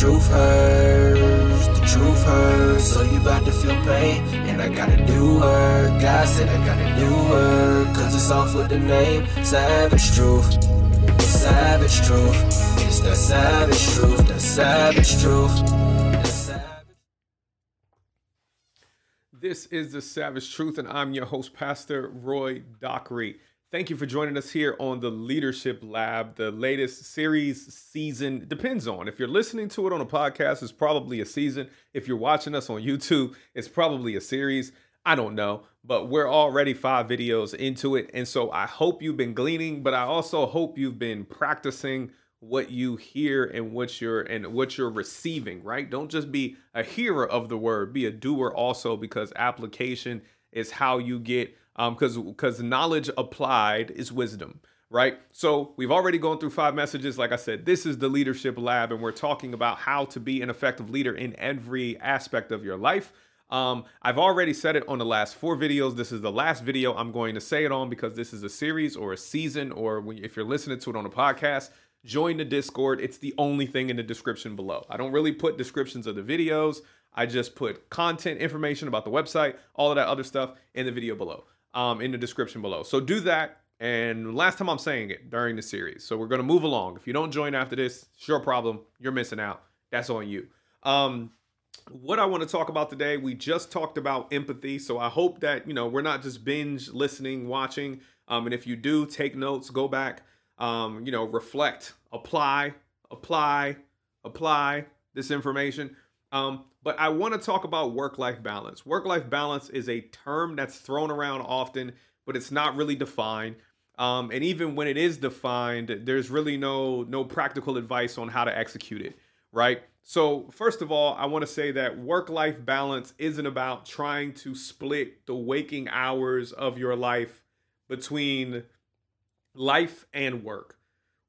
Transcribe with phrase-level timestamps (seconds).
[0.00, 2.84] truth hurts, the truth hurts.
[2.84, 6.00] So you about to feel pain, and I gotta do work.
[6.00, 10.64] God said I gotta do work, cause it's off with the name Savage Truth.
[11.20, 12.36] Savage Truth.
[12.86, 15.80] It's the savage truth, the savage truth.
[19.32, 23.38] This is the Savage Truth, and I'm your host, Pastor Roy Dockery.
[23.72, 28.44] Thank you for joining us here on the Leadership Lab, the latest series season.
[28.48, 31.68] Depends on if you're listening to it on a podcast, it's probably a season.
[31.94, 34.72] If you're watching us on YouTube, it's probably a series.
[35.06, 38.10] I don't know, but we're already five videos into it.
[38.12, 42.72] And so I hope you've been gleaning, but I also hope you've been practicing what
[42.72, 45.88] you hear and what you're and what you're receiving, right?
[45.88, 50.72] Don't just be a hearer of the word, be a doer also because application is
[50.72, 56.38] how you get um because because knowledge applied is wisdom right so we've already gone
[56.38, 59.78] through five messages like i said this is the leadership lab and we're talking about
[59.78, 63.12] how to be an effective leader in every aspect of your life
[63.50, 65.96] um, I've already said it on the last four videos.
[65.96, 68.48] This is the last video I'm going to say it on because this is a
[68.48, 71.70] series or a season, or when, if you're listening to it on a podcast,
[72.04, 73.00] join the Discord.
[73.00, 74.86] It's the only thing in the description below.
[74.88, 76.78] I don't really put descriptions of the videos.
[77.12, 80.92] I just put content information about the website, all of that other stuff in the
[80.92, 82.82] video below, um, in the description below.
[82.82, 83.58] So do that.
[83.78, 86.04] And last time I'm saying it during the series.
[86.04, 86.96] So we're going to move along.
[86.96, 88.80] If you don't join after this, sure problem.
[88.98, 89.62] You're missing out.
[89.90, 90.48] That's on you.
[90.82, 91.30] Um,
[91.90, 94.78] what I want to talk about today, we just talked about empathy.
[94.78, 98.00] So I hope that, you know, we're not just binge listening, watching.
[98.28, 100.22] Um, and if you do take notes, go back,
[100.58, 102.74] um, you know, reflect, apply,
[103.10, 103.76] apply,
[104.24, 105.96] apply this information.
[106.32, 108.86] Um, but I want to talk about work life balance.
[108.86, 111.92] Work life balance is a term that's thrown around often,
[112.26, 113.56] but it's not really defined.
[113.98, 118.44] Um, and even when it is defined, there's really no no practical advice on how
[118.44, 119.18] to execute it,
[119.52, 119.82] right?
[120.02, 124.32] So first of all, I want to say that work life balance isn't about trying
[124.34, 127.42] to split the waking hours of your life
[127.88, 128.62] between
[129.54, 130.79] life and work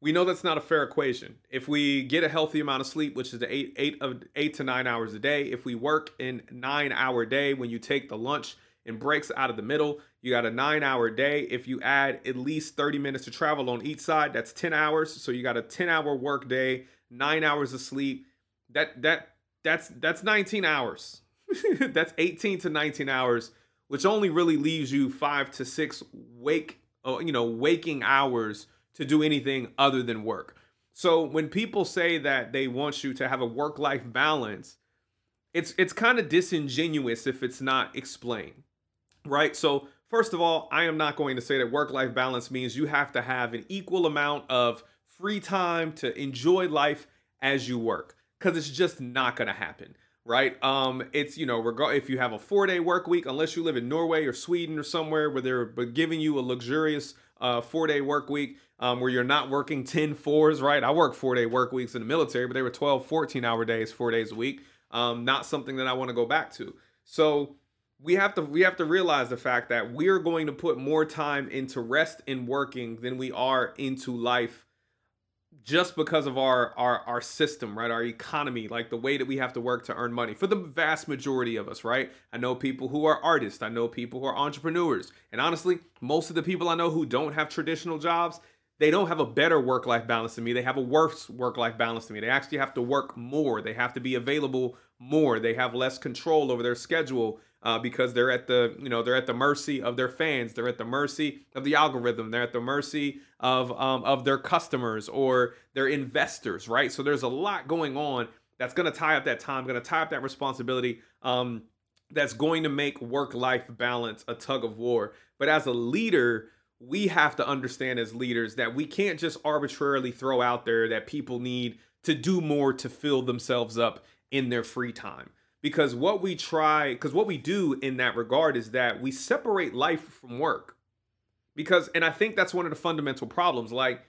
[0.01, 1.35] we know that's not a fair equation.
[1.50, 4.56] If we get a healthy amount of sleep, which is the eight eight of eight
[4.56, 8.09] to nine hours a day, if we work in nine hour day, when you take
[8.09, 11.41] the lunch and breaks out of the middle, you got a nine hour day.
[11.41, 15.13] If you add at least 30 minutes to travel on each side, that's 10 hours.
[15.13, 18.25] So you got a 10 hour work day, nine hours of sleep.
[18.72, 21.22] That that that's that's 19 hours.
[21.79, 23.51] that's 18 to 19 hours,
[23.88, 28.66] which only really leaves you five to six wake, uh, you know, waking hours
[28.96, 30.56] to do anything other than work.
[30.94, 34.78] So when people say that they want you to have a work-life balance,
[35.53, 38.63] it's it's kind of disingenuous if it's not explained.
[39.25, 39.56] Right?
[39.56, 42.88] So first of all, I am not going to say that work-life balance means you
[42.88, 47.07] have to have an equal amount of free time to enjoy life
[47.41, 50.62] as you work cuz it's just not going to happen right?
[50.63, 53.63] Um, it's you know, regard if you have a four day work week, unless you
[53.63, 57.88] live in Norway or Sweden or somewhere where they're giving you a luxurious uh, four
[57.88, 60.84] day work week, um, where you're not working 10 fours, right?
[60.84, 63.64] I work four day work weeks in the military, but they were 12, 14 hour
[63.64, 64.62] days, four days a week.
[64.90, 66.75] Um, not something that I want to go back to.
[67.06, 67.56] So
[68.02, 71.06] we have to we have to realize the fact that we're going to put more
[71.06, 74.66] time into rest and working than we are into life
[75.63, 79.38] just because of our our our system right our economy like the way that we
[79.38, 82.56] have to work to earn money for the vast majority of us right i know
[82.56, 86.42] people who are artists i know people who are entrepreneurs and honestly most of the
[86.42, 88.40] people i know who don't have traditional jobs
[88.81, 90.53] they don't have a better work life balance than me.
[90.53, 92.19] They have a worse work life balance than me.
[92.19, 93.62] They actually have to work more.
[93.62, 95.40] They have to be available more.
[95.40, 99.16] They have less control over their schedule uh, because they're at the you know they're
[99.16, 100.53] at the mercy of their fans.
[100.53, 102.31] They're at the mercy of the algorithm.
[102.31, 106.92] They're at the mercy of um, of their customers or their investors right?
[106.92, 109.88] So there's a lot going on that's going to tie up that time going to
[109.88, 111.62] tie up that responsibility um,
[112.09, 115.13] that's going to make work life balance a tug of war.
[115.38, 116.48] But as a leader
[116.86, 121.08] we have to understand as leaders that we can't just arbitrarily throw out there that
[121.08, 125.30] people need to do more to fill themselves up in their free time.
[125.62, 129.75] Because what we try because what we do in that regard is that we separate
[129.75, 130.75] life from work.
[131.56, 134.04] Because and i think that's one of the fundamental problems like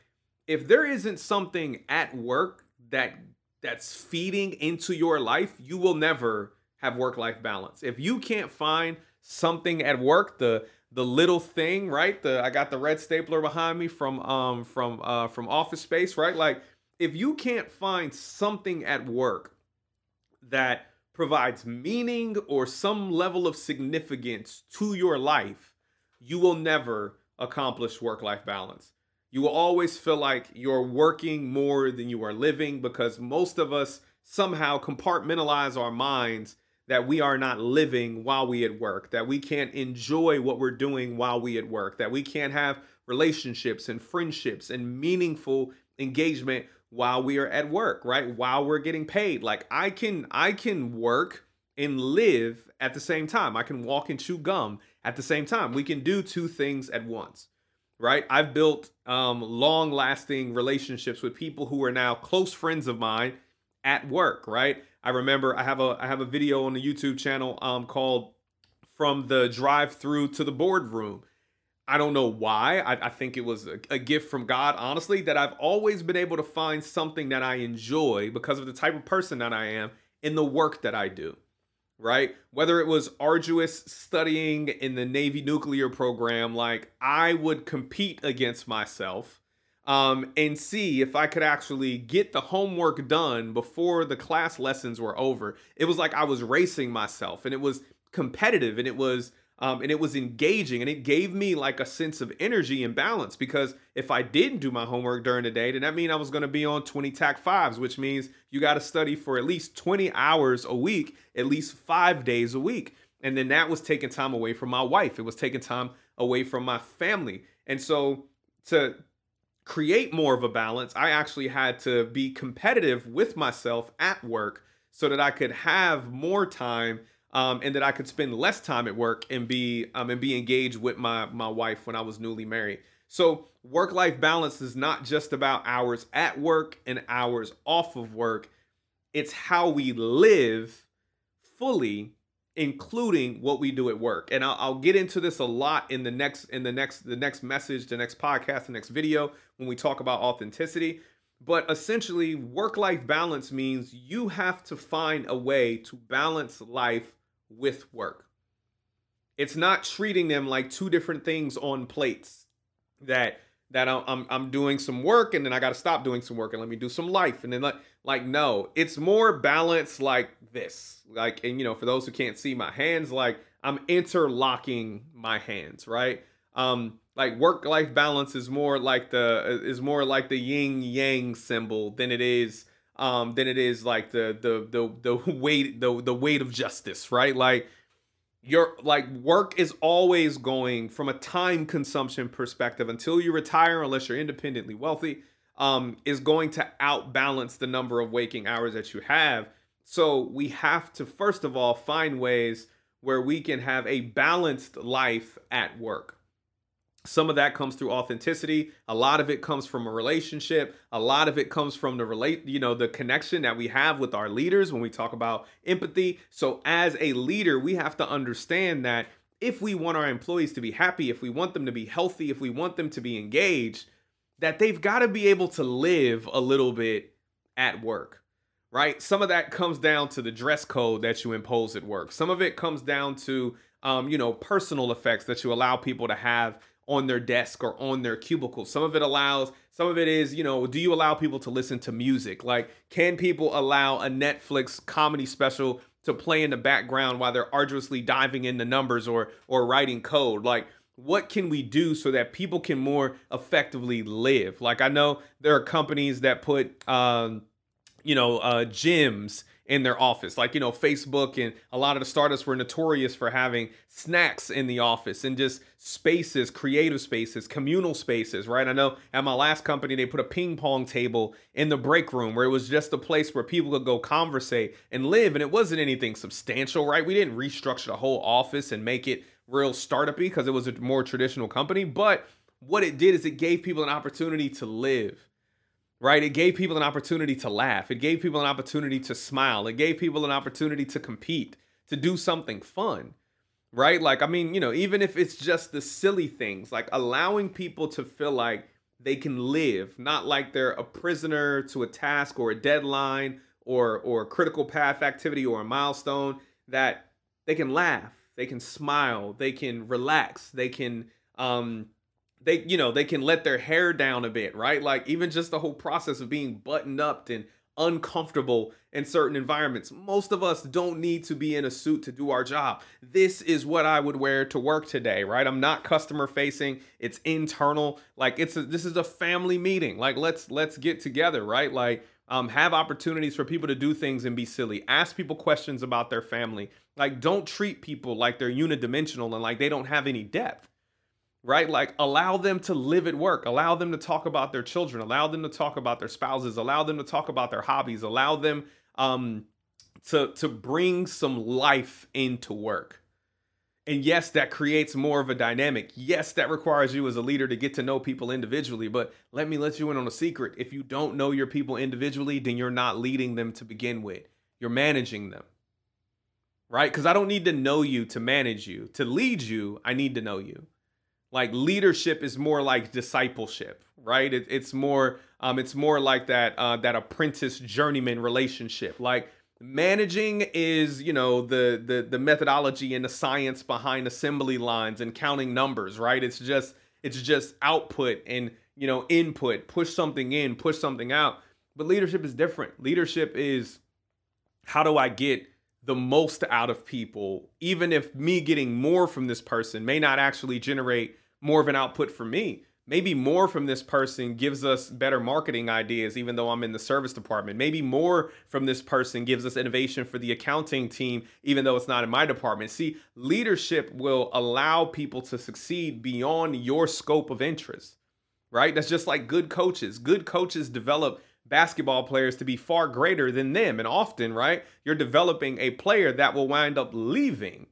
[0.46, 3.14] if there isn't something at work that
[3.62, 7.82] that's feeding into your life you will never have work life balance.
[7.82, 12.70] If you can't find something at work the the little thing right the i got
[12.70, 16.62] the red stapler behind me from um from uh from office space right like
[16.98, 19.56] if you can't find something at work
[20.48, 25.72] that provides meaning or some level of significance to your life,
[26.20, 28.92] you will never accomplish work life balance.
[29.30, 33.72] You will always feel like you're working more than you are living because most of
[33.72, 36.56] us somehow compartmentalize our minds
[36.88, 40.70] that we are not living while we at work, that we can't enjoy what we're
[40.70, 46.66] doing while we at work, that we can't have relationships and friendships and meaningful engagement
[46.90, 48.36] while we are at work, right?
[48.36, 49.42] While we're getting paid.
[49.42, 51.46] Like I can I can work
[51.76, 53.56] and live at the same time.
[53.56, 55.72] I can walk and chew gum at the same time.
[55.72, 57.48] We can do two things at once.
[57.98, 58.24] Right?
[58.28, 63.34] I've built um, long lasting relationships with people who are now close friends of mine
[63.84, 64.82] at work, right?
[65.04, 68.32] I remember I have a I have a video on the YouTube channel um called
[68.96, 71.22] From the Drive Through to the Boardroom.
[71.88, 72.78] I don't know why.
[72.78, 76.16] I, I think it was a, a, gift from God, honestly, that I've always been
[76.16, 79.66] able to find something that I enjoy because of the type of person that I
[79.66, 79.90] am
[80.22, 81.36] in the work that I do,
[81.98, 82.36] right?
[82.52, 88.68] Whether it was arduous studying in the Navy nuclear program, like I would compete against
[88.68, 89.41] myself
[89.86, 95.00] um, and see if I could actually get the homework done before the class lessons
[95.00, 95.56] were over.
[95.76, 97.82] It was like I was racing myself and it was
[98.12, 101.86] competitive and it was um, and it was engaging and it gave me like a
[101.86, 105.70] sense of energy and balance because if I didn't do my homework during the day,
[105.70, 108.60] then that means I was going to be on 20 TAC fives, which means you
[108.60, 112.60] got to study for at least 20 hours a week, at least five days a
[112.60, 112.96] week.
[113.20, 115.20] And then that was taking time away from my wife.
[115.20, 117.44] It was taking time away from my family.
[117.66, 118.24] And so
[118.66, 118.96] to
[119.64, 124.64] create more of a balance, I actually had to be competitive with myself at work
[124.90, 127.00] so that I could have more time
[127.32, 130.36] um, and that I could spend less time at work and be um, and be
[130.36, 132.80] engaged with my my wife when I was newly married.
[133.08, 138.14] So work life balance is not just about hours at work and hours off of
[138.14, 138.50] work.
[139.14, 140.86] It's how we live
[141.58, 142.14] fully
[142.56, 144.28] including what we do at work.
[144.30, 147.16] And I'll, I'll, get into this a lot in the next in the next the
[147.16, 151.00] next message the next podcast the next video when we talk about authenticity.
[151.44, 157.12] But essentially work life balance means you have to find a way to balance life
[157.48, 158.26] with work.
[159.36, 162.46] It's not treating them like two different things on plates
[163.00, 163.40] that
[163.72, 166.52] that I'm, I'm doing some work and then I got to stop doing some work
[166.52, 167.44] and let me do some life.
[167.44, 171.02] And then like like no it's more balanced like this.
[171.10, 175.38] Like and you know for those who can't see my hands like I'm interlocking my
[175.38, 176.22] hands right?
[176.54, 181.34] Um like work life balance is more like the is more like the yin yang
[181.34, 182.64] symbol than it is
[182.96, 187.10] um than it is like the the the the weight the the weight of justice
[187.10, 187.34] right?
[187.34, 187.68] Like
[188.42, 194.08] your like work is always going from a time consumption perspective until you retire unless
[194.08, 195.22] you're independently wealthy
[195.58, 199.48] um is going to outbalance the number of waking hours that you have.
[199.84, 202.66] So we have to first of all find ways
[203.00, 206.18] where we can have a balanced life at work
[207.04, 208.70] some of that comes through authenticity.
[208.86, 210.76] A lot of it comes from a relationship.
[210.92, 213.98] A lot of it comes from the relate you know the connection that we have
[213.98, 216.20] with our leaders when we talk about empathy.
[216.30, 219.06] So as a leader we have to understand that
[219.40, 222.30] if we want our employees to be happy if we want them to be healthy
[222.30, 223.86] if we want them to be engaged
[224.38, 227.12] that they've got to be able to live a little bit
[227.56, 228.22] at work
[228.72, 229.02] right?
[229.02, 232.10] Some of that comes down to the dress code that you impose at work.
[232.10, 236.08] Some of it comes down to um, you know personal effects that you allow people
[236.08, 238.64] to have on their desk or on their cubicle.
[238.64, 241.50] Some of it allows, some of it is, you know, do you allow people to
[241.50, 242.44] listen to music?
[242.44, 247.54] Like, can people allow a Netflix comedy special to play in the background while they're
[247.54, 250.44] arduously diving into numbers or or writing code?
[250.44, 254.60] Like, what can we do so that people can more effectively live?
[254.60, 257.42] Like, I know there are companies that put, um,
[258.02, 260.36] you know, uh, gyms in their office.
[260.36, 264.50] Like, you know, Facebook and a lot of the startups were notorious for having snacks
[264.50, 268.66] in the office and just spaces, creative spaces, communal spaces, right?
[268.66, 272.12] I know at my last company, they put a ping pong table in the break
[272.12, 275.34] room where it was just a place where people could go conversate and live.
[275.34, 277.06] And it wasn't anything substantial, right?
[277.06, 280.72] We didn't restructure the whole office and make it real startupy because it was a
[280.72, 281.84] more traditional company.
[281.84, 282.26] But
[282.58, 285.18] what it did is it gave people an opportunity to live
[286.02, 286.24] right?
[286.24, 287.92] It gave people an opportunity to laugh.
[287.92, 289.68] It gave people an opportunity to smile.
[289.68, 291.56] It gave people an opportunity to compete,
[291.88, 293.14] to do something fun,
[293.72, 294.02] right?
[294.02, 297.86] Like, I mean, you know, even if it's just the silly things, like allowing people
[297.88, 298.68] to feel like
[298.98, 304.00] they can live, not like they're a prisoner to a task or a deadline or
[304.00, 307.12] or a critical path activity or a milestone that
[307.46, 311.86] they can laugh, they can smile, they can relax, they can um
[312.44, 314.82] they you know they can let their hair down a bit right?
[314.82, 317.44] Like even just the whole process of being buttoned up and
[317.78, 319.90] uncomfortable in certain environments.
[319.90, 322.82] Most of us don't need to be in a suit to do our job.
[323.02, 325.46] This is what i would wear to work today right?
[325.46, 327.98] I'm not customer facing it's internal.
[328.16, 329.98] Like it's a, this is a family meeting.
[329.98, 331.72] Like let's let's get together right?
[331.72, 334.84] Like Um, have opportunities for people to do things and be silly.
[334.88, 336.70] Ask people questions about their family.
[336.96, 340.66] Like, don't treat people like they're unidimensional and like they don't have any depth,
[341.44, 341.68] right?
[341.68, 343.46] Like, allow them to live at work.
[343.46, 345.02] Allow them to talk about their children.
[345.02, 346.56] Allow them to talk about their spouses.
[346.56, 348.02] Allow them to talk about their hobbies.
[348.02, 348.64] Allow them
[348.96, 349.46] um,
[350.08, 353.00] to to bring some life into work.
[353.84, 355.90] And yes, that creates more of a dynamic.
[355.96, 358.86] Yes, that requires you as a leader to get to know people individually.
[358.86, 360.54] But let me let you in on a secret.
[360.56, 364.28] If you don't know your people individually, then you're not leading them to begin with.
[364.60, 365.42] You're managing them.
[366.70, 366.92] Right?
[366.92, 368.88] Because I don't need to know you to manage you.
[368.94, 370.66] To lead you, I need to know you.
[371.32, 374.32] Like leadership is more like discipleship, right?
[374.32, 379.00] It, it's more, um, it's more like that uh, that apprentice journeyman relationship.
[379.00, 385.00] Like managing is you know the the the methodology and the science behind assembly lines
[385.00, 386.22] and counting numbers right?
[386.22, 389.68] It's just it's just output and you know input.
[389.68, 391.38] Push something in push something out.
[391.74, 392.82] But leadership is different.
[392.82, 393.78] Leadership is
[394.64, 395.46] how do i get
[395.84, 397.48] the most out of people?
[397.60, 401.76] Even if me getting more from this person may not actually generate more of an
[401.76, 402.64] output for me.
[402.86, 406.78] Maybe more from this person gives us better marketing ideas even though i'm in the
[406.78, 407.58] service department.
[407.58, 411.88] Maybe more from this person gives us innovation for the accounting team even though it's
[411.88, 412.70] not in my department.
[412.70, 417.98] See leadership will allow people to succeed beyond your scope of interest
[418.52, 418.74] right?
[418.74, 419.98] That's just like good coaches.
[419.98, 423.80] Good coaches develop basketball players to be far greater than them.
[423.80, 427.66] And often right you're developing a player that will wind up leaving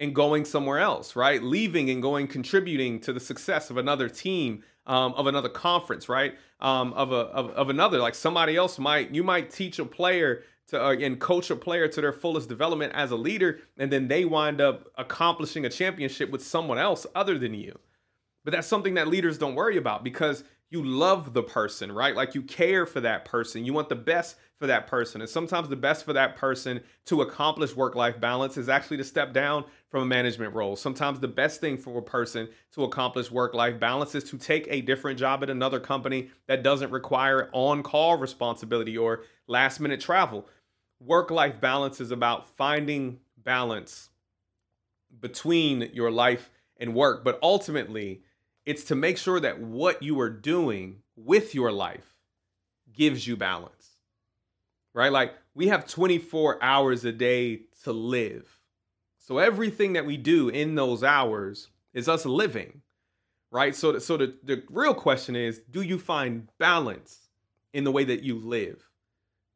[0.00, 1.42] and going somewhere else, right?
[1.42, 6.36] Leaving and going contributing to the success of another team, um, of another conference, right?
[6.60, 10.42] Um, of a of, of another like somebody else might you might teach a player
[10.68, 14.08] to uh, and coach a player to their fullest development as a leader, and then
[14.08, 17.78] they wind up accomplishing a championship with someone else other than you.
[18.44, 22.14] But that's something that leaders don't worry about because you love the person, right?
[22.14, 23.64] Like you care for that person.
[23.64, 25.22] You want the best for that person.
[25.22, 29.04] And sometimes the best for that person to accomplish work life balance is actually to
[29.04, 30.76] step down from a management role.
[30.76, 34.66] Sometimes the best thing for a person to accomplish work life balance is to take
[34.68, 40.00] a different job at another company that doesn't require on call responsibility or last minute
[40.00, 40.46] travel.
[41.00, 44.10] Work life balance is about finding balance
[45.20, 48.22] between your life and work, but ultimately,
[48.68, 52.18] it's to make sure that what you are doing with your life
[52.92, 53.96] gives you balance.
[54.92, 55.10] Right?
[55.10, 58.60] Like we have 24 hours a day to live.
[59.16, 62.82] So everything that we do in those hours is us living.
[63.50, 63.74] Right?
[63.74, 67.30] So so the, the real question is, do you find balance
[67.72, 68.86] in the way that you live?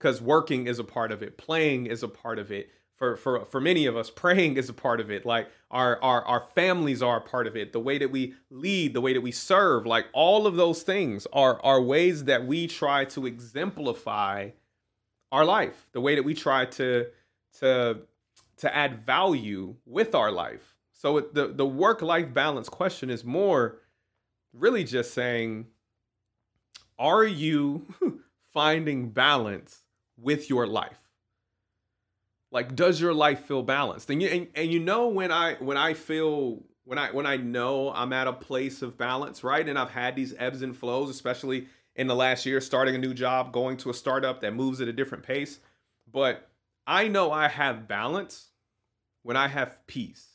[0.00, 2.70] Cuz working is a part of it, playing is a part of it,
[3.02, 5.26] for for for many of us praying is a part of it.
[5.26, 7.72] Like our our our families are a part of it.
[7.72, 11.26] The way that we lead the way that we serve like all of those things
[11.32, 14.50] are are ways that we try to exemplify
[15.32, 15.88] our life.
[15.90, 17.08] The way that we try to
[17.58, 18.02] to
[18.58, 20.76] to add value with our life.
[20.92, 23.80] So the the work life balance question is more
[24.52, 25.66] really just saying
[27.00, 27.84] are you
[28.52, 29.82] finding balance
[30.16, 31.01] with your life
[32.52, 34.10] like does your life feel balanced?
[34.10, 37.36] And you and, and you know when i when i feel when i when i
[37.36, 39.68] know i'm at a place of balance right?
[39.68, 41.66] And i've had these ebbs and flows especially
[41.96, 44.86] in the last year starting a new job going to a startup that moves at
[44.86, 45.58] a different pace.
[46.12, 46.48] But
[46.86, 48.50] i know i have balance
[49.22, 50.28] when i have peace.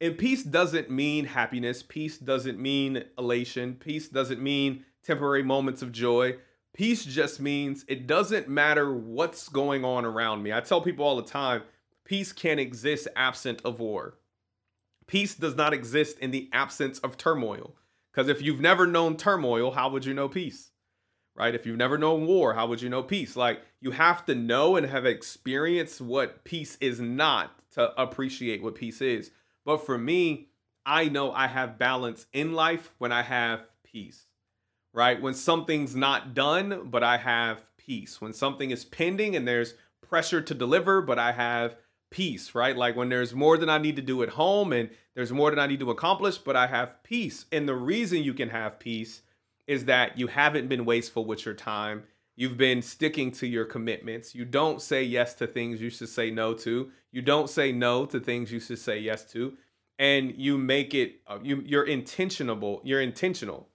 [0.00, 1.80] And peace doesn't mean happiness.
[1.80, 3.76] Peace doesn't mean elation.
[3.76, 6.38] Peace doesn't mean temporary moments of joy
[6.74, 10.52] Peace just means it doesn't matter what's going on around me.
[10.52, 11.62] I tell people all the time
[12.04, 14.18] peace can't exist absent of war.
[15.06, 17.76] Peace does not exist in the absence of turmoil.
[18.10, 20.70] Because if you've never known turmoil, how would you know peace?
[21.34, 21.54] Right?
[21.54, 23.36] If you've never known war, how would you know peace?
[23.36, 28.74] Like, you have to know and have experienced what peace is not to appreciate what
[28.74, 29.30] peace is.
[29.64, 30.48] But for me,
[30.84, 34.26] I know I have balance in life when I have peace
[34.92, 35.20] right?
[35.20, 38.20] When something's not done, but I have peace.
[38.20, 41.76] When something is pending and there's pressure to deliver, but I have
[42.10, 42.76] peace, right?
[42.76, 45.58] Like when there's more than I need to do at home and there's more than
[45.58, 47.46] I need to accomplish, but I have peace.
[47.50, 49.22] And the reason you can have peace
[49.66, 52.04] is that you haven't been wasteful with your time.
[52.36, 54.34] You've been sticking to your commitments.
[54.34, 56.90] You don't say yes to things you should say no to.
[57.10, 59.54] You don't say no to things you should say yes to.
[59.98, 62.80] And you make it uh, you you're intentional.
[62.84, 63.68] You're intentional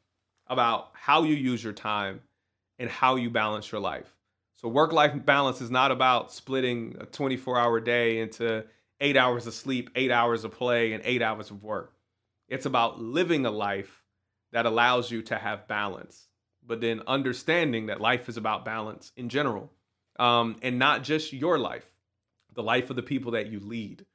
[0.49, 2.21] about how you use your time
[2.79, 4.13] and how you balance your life.
[4.55, 8.65] So, work life balance is not about splitting a 24 hour day into
[8.99, 11.93] eight hours of sleep, eight hours of play, and eight hours of work.
[12.47, 14.03] It's about living a life
[14.51, 16.27] that allows you to have balance
[16.67, 19.71] but then understanding that life is about balance in general,
[20.19, 21.89] um, and not just your life,
[22.53, 24.05] the life of the people that you lead.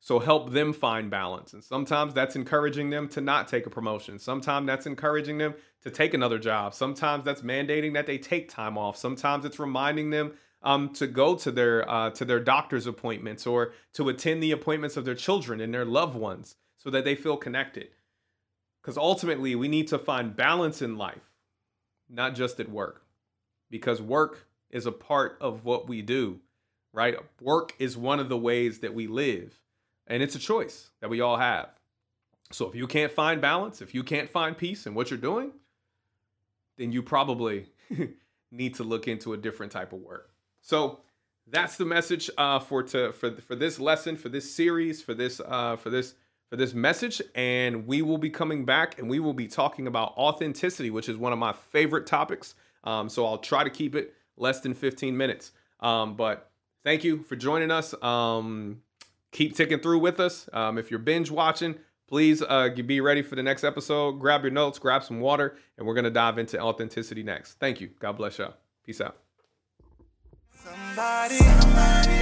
[0.00, 1.52] So help them find balance.
[1.52, 4.18] And sometimes that's encouraging them to not take a promotion.
[4.18, 6.74] Sometimes that's encouraging them to take another job.
[6.74, 8.96] Sometimes that's mandating that they take time off.
[8.96, 13.72] Sometimes it's reminding them um, to go to their uh, to their doctor's appointments or
[13.94, 17.36] to attend the appointments of their children and their loved ones so that they feel
[17.36, 17.88] connected.
[18.82, 21.32] Because ultimately, we need to find balance in life,
[22.08, 23.04] not just at work,
[23.70, 26.40] because work is a part of what we do,
[26.92, 27.16] right?
[27.40, 29.60] Work is one of the ways that we live,
[30.06, 31.70] and it's a choice that we all have.
[32.52, 35.52] So if you can't find balance, if you can't find peace in what you're doing,
[36.78, 37.66] then you probably
[38.50, 40.30] need to look into a different type of work.
[40.62, 41.00] So
[41.48, 45.40] that's the message uh, for to for for this lesson, for this series, for this
[45.44, 46.14] uh, for this
[46.50, 47.20] for this message.
[47.34, 51.16] And we will be coming back and we will be talking about authenticity, which is
[51.16, 52.54] one of my favorite topics.
[52.84, 55.52] Um, so I'll try to keep it less than 15 minutes.
[55.80, 56.50] Um, but
[56.84, 58.00] thank you for joining us.
[58.02, 58.82] Um,
[59.32, 60.48] keep ticking through with us.
[60.52, 61.76] Um, if you're binge watching,
[62.08, 64.12] please uh, be ready for the next episode.
[64.20, 67.54] Grab your notes, grab some water, and we're going to dive into authenticity next.
[67.54, 67.90] Thank you.
[67.98, 68.54] God bless y'all.
[68.84, 69.16] Peace out.
[70.52, 72.16] Somebody, somebody